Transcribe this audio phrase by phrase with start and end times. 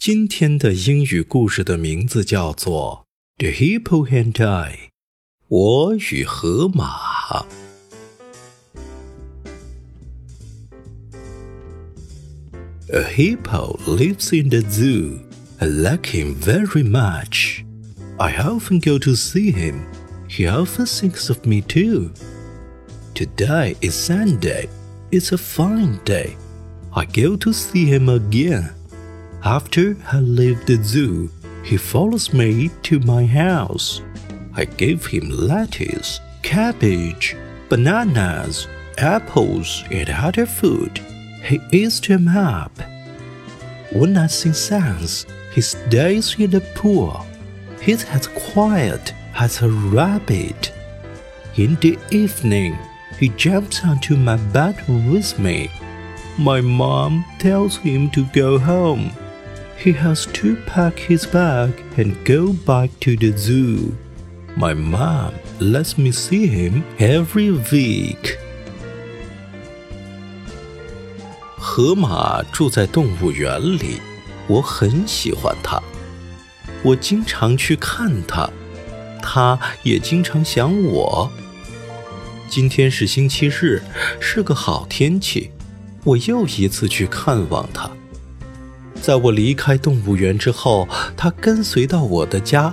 [0.00, 3.06] 今天的英语故事的名字叫做《
[3.42, 4.90] The Hippo and I》，
[5.48, 7.44] 我与河马。
[12.88, 15.18] A hippo lives in the zoo.
[15.58, 17.64] I like him very much.
[18.18, 19.86] I often go to see him.
[20.28, 22.12] He often thinks of me too.
[23.14, 24.68] Today is Sunday.
[25.10, 26.36] It's a fine day.
[26.92, 28.70] I go to see him again.
[29.43, 31.31] After I leave the zoo,
[31.63, 34.03] he follows me to my house.
[34.53, 37.35] I give him lettuce, cabbage,
[37.67, 38.67] bananas,
[38.99, 40.99] apples, and other food.
[41.43, 42.71] He eats them up.
[43.91, 47.25] When I sing songs, he stays in the pool.
[47.81, 50.71] He's as quiet as a rabbit.
[51.57, 52.77] In the evening,
[53.17, 55.71] he jumps onto my bed with me.
[56.37, 59.11] My mom tells him to go home
[59.83, 63.95] he has to pack his bag and go back to the zoo.
[64.55, 68.37] My mom lets me see him every week.
[71.57, 73.99] 河马住在动物园里，
[74.47, 75.81] 我很喜欢它。
[76.83, 78.49] 我经常去看它，
[79.21, 81.31] 它也经常想我。
[82.47, 83.81] 今天是星期日，
[84.19, 85.49] 是个好天气，
[86.03, 87.89] 我又一次去看望它。
[89.01, 92.71] 在我离开动物园之后，它跟随到我的家。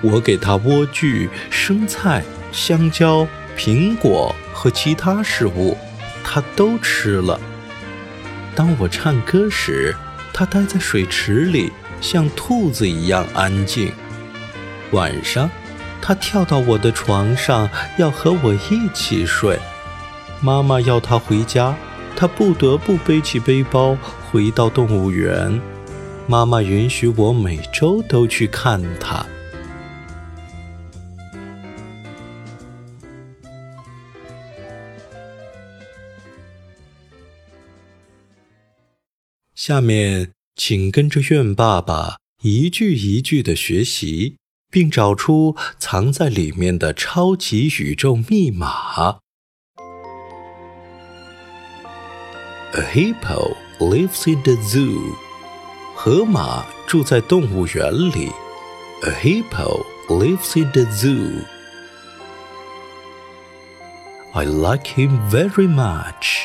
[0.00, 5.76] 我给它莴苣、生菜、香蕉、苹果和其他食物，
[6.24, 7.38] 它都吃了。
[8.54, 9.94] 当我唱歌时，
[10.32, 13.92] 它待在水池里，像兔子一样安静。
[14.92, 15.50] 晚上，
[16.00, 17.68] 它跳到我的床上，
[17.98, 19.58] 要和我一起睡。
[20.40, 21.74] 妈妈要它回家，
[22.20, 23.96] 他不得不背起背包。
[24.28, 25.60] 回到动物园，
[26.26, 29.24] 妈妈允许我每周都去看他。
[39.54, 44.36] 下面，请跟着愿爸爸一句一句的学习，
[44.72, 49.20] 并找出藏在里面的超级宇宙密码。
[52.73, 53.55] A hippo.
[53.79, 55.15] lives in the zoo.
[55.95, 58.31] 河马住在动物园里。
[59.03, 61.43] A hippo lives in the zoo.
[64.33, 66.39] I like him very much.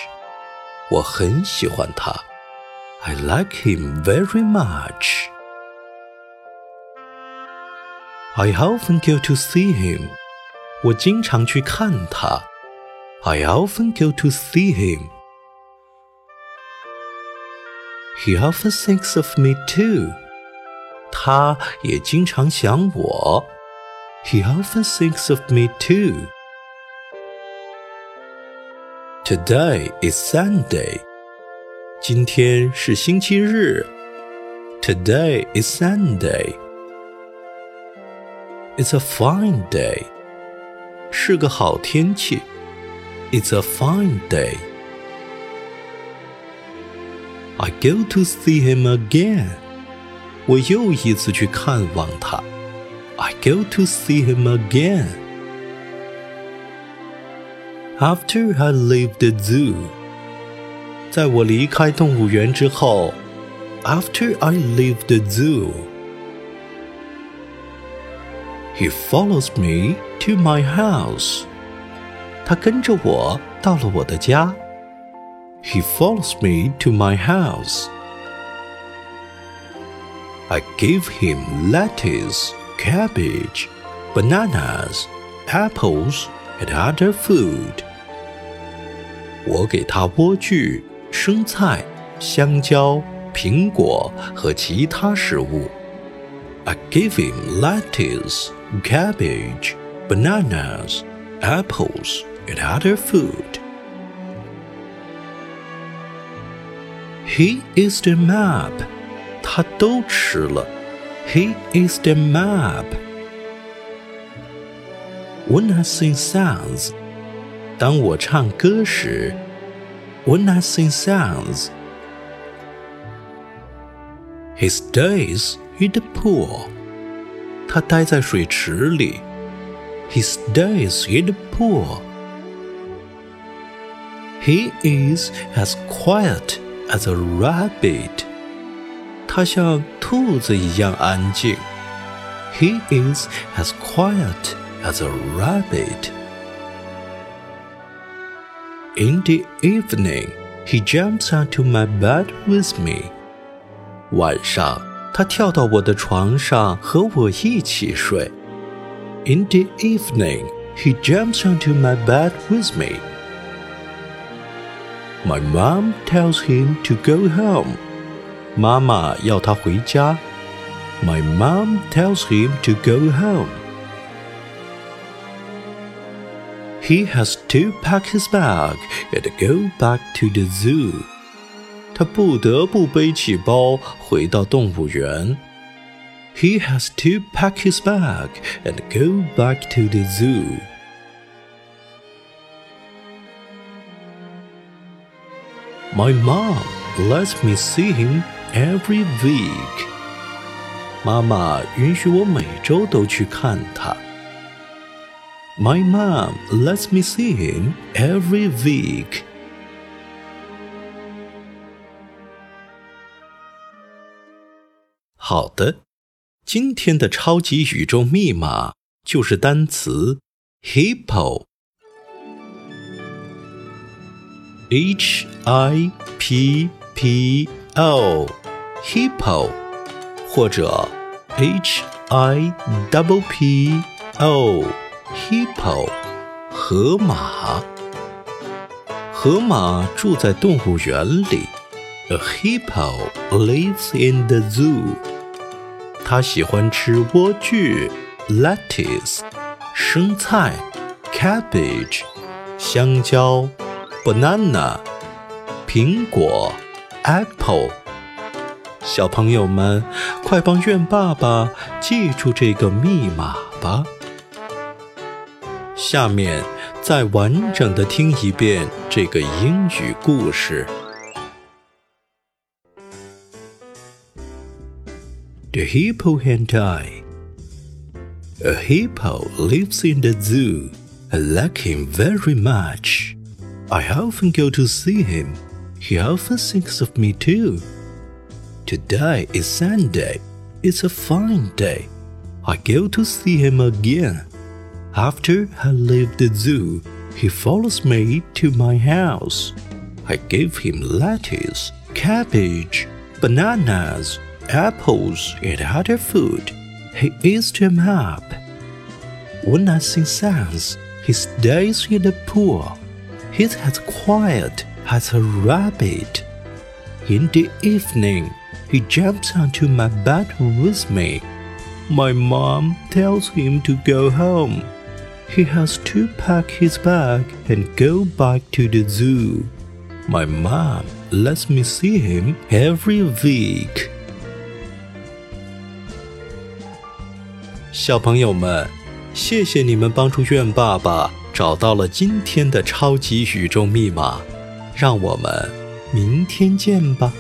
[0.90, 2.12] 我很喜欢他。
[3.04, 5.28] I like him very much.
[8.34, 10.08] I often go to see him.
[10.82, 12.42] 我经常去看他。
[13.24, 15.08] I often go to see him.
[18.24, 20.12] He often thinks of me too.
[21.10, 23.46] 他也经常想我。
[24.24, 26.26] He often thinks of me too.
[29.24, 31.00] Today is Sunday.
[32.00, 33.86] 今天是星期日。
[34.82, 36.56] Today is Sunday.
[38.76, 40.04] It's a fine day.
[41.10, 42.40] 是个好天气。
[43.32, 44.56] It's a fine day.
[47.62, 49.46] I go to see him again.
[50.46, 52.42] 我又一次去看望他。
[53.16, 55.06] I go to see him again.
[57.98, 59.74] After I leave the zoo.
[61.10, 63.12] 在我离开动物园之后，
[63.82, 65.70] After I leave the zoo.
[68.76, 71.42] He follows me to my house.
[72.46, 74.54] 他跟着我到了我的家。
[75.62, 77.88] he follows me to my house.
[80.50, 83.68] I give him lettuce, cabbage,
[84.14, 85.06] bananas,
[85.46, 86.28] apples,
[86.60, 87.84] and other food.
[89.46, 91.84] 我给他莴苣、生菜、
[92.18, 93.02] 香蕉、
[93.34, 95.68] 苹果和其他食物。
[96.64, 98.50] I gave him lettuce,
[98.82, 99.74] cabbage,
[100.08, 101.02] bananas,
[101.40, 103.58] apples, and other food.
[107.32, 108.72] He is the map.
[109.42, 110.66] 他都吃了。
[111.32, 112.84] He is the map.
[115.48, 116.92] When I sing songs,
[117.78, 119.34] 当我唱歌时，
[120.26, 121.68] When I sing songs,
[124.58, 126.68] he stays in the pool.
[127.68, 129.20] 他待在水池里。
[130.10, 132.00] He stays in the pool.
[134.42, 136.58] He is as quiet
[136.88, 138.24] as a rabbit.
[139.26, 141.56] 他像兔子一样安静。
[142.58, 146.10] He is as quiet as a rabbit.
[148.96, 150.30] In the evening,
[150.66, 153.12] he jumps onto my bed with me.
[154.12, 154.80] 晚上，
[155.14, 158.30] 他跳到我的床上和我一起睡。
[159.24, 160.46] In the evening,
[160.76, 162.96] he jumps onto my bed with me.
[165.24, 167.76] My mom tells him to go home.
[168.56, 170.18] 妈妈要他回家。
[171.04, 173.48] My mom tells him to go home.
[176.82, 178.76] He has to pack his bag
[179.12, 180.92] and go back to the zoo.
[181.94, 185.36] 他不得不背起包回到动物园。
[186.34, 188.28] He has to pack his bag
[188.64, 190.71] and go back to the zoo.
[195.95, 196.57] My mom
[196.97, 199.87] lets me see him every week.
[201.05, 203.95] 妈妈允许我每周都去看他。
[205.59, 209.21] my mom lets me see him every week.
[215.15, 215.81] 好的，
[216.43, 218.73] 今天的超级宇宙密码
[219.07, 220.19] 就是单词
[220.63, 221.43] hippo。
[224.72, 228.26] H I P P O
[228.82, 229.50] hippo，
[230.28, 230.88] 或者
[231.36, 232.52] H I
[232.90, 233.82] double P
[234.18, 235.88] O。Hippo，
[236.50, 237.62] 河马。
[239.10, 241.48] 河马住在动物园里。
[242.10, 244.82] A hippo lives in the zoo。
[246.04, 247.90] 它喜欢吃莴苣
[248.28, 249.20] （lettuce）、
[249.74, 250.54] 生菜
[251.12, 252.02] （cabbage）、
[252.58, 253.48] 香蕉
[254.03, 254.79] （banana）、
[255.65, 256.53] 苹果
[257.03, 257.71] （apple）。
[258.83, 259.81] 小朋友们，
[260.23, 263.85] 快帮愿爸爸记住这个密码吧。
[265.75, 266.43] 下面
[266.81, 270.67] 再完整的听一遍这个英语故事。
[275.53, 277.03] The hippo and I.
[278.43, 280.71] A hippo lives in the zoo.
[281.11, 283.12] I like him very much.
[283.71, 285.35] I often go to see him.
[285.79, 287.61] He often thinks of me too.
[288.65, 290.19] Today is Sunday.
[290.61, 291.87] It's a fine day.
[292.45, 294.25] I go to see him again.
[294.95, 296.81] After I leave the zoo,
[297.15, 299.53] he follows me to my house.
[300.07, 302.87] I give him lettuce, cabbage,
[303.21, 306.51] bananas, apples, and other food.
[306.95, 308.23] He eats them up.
[309.45, 312.77] When I sing songs, he stays in the pool.
[313.32, 316.24] He's as quiet as a rabbit.
[317.08, 318.32] In the evening,
[318.68, 321.22] he jumps onto my bed with me.
[321.90, 324.62] My mom tells him to go home
[325.28, 329.46] he has to pack his bag and go back to the zoo.
[330.08, 333.90] My mom lets me see him every week.
[337.72, 338.66] 小朋友们，
[339.12, 344.21] 谢谢你们帮助愿爸爸 找到了今天的超级宇宙密码，
[344.75, 345.49] 让我们
[345.91, 347.11] 明天见吧。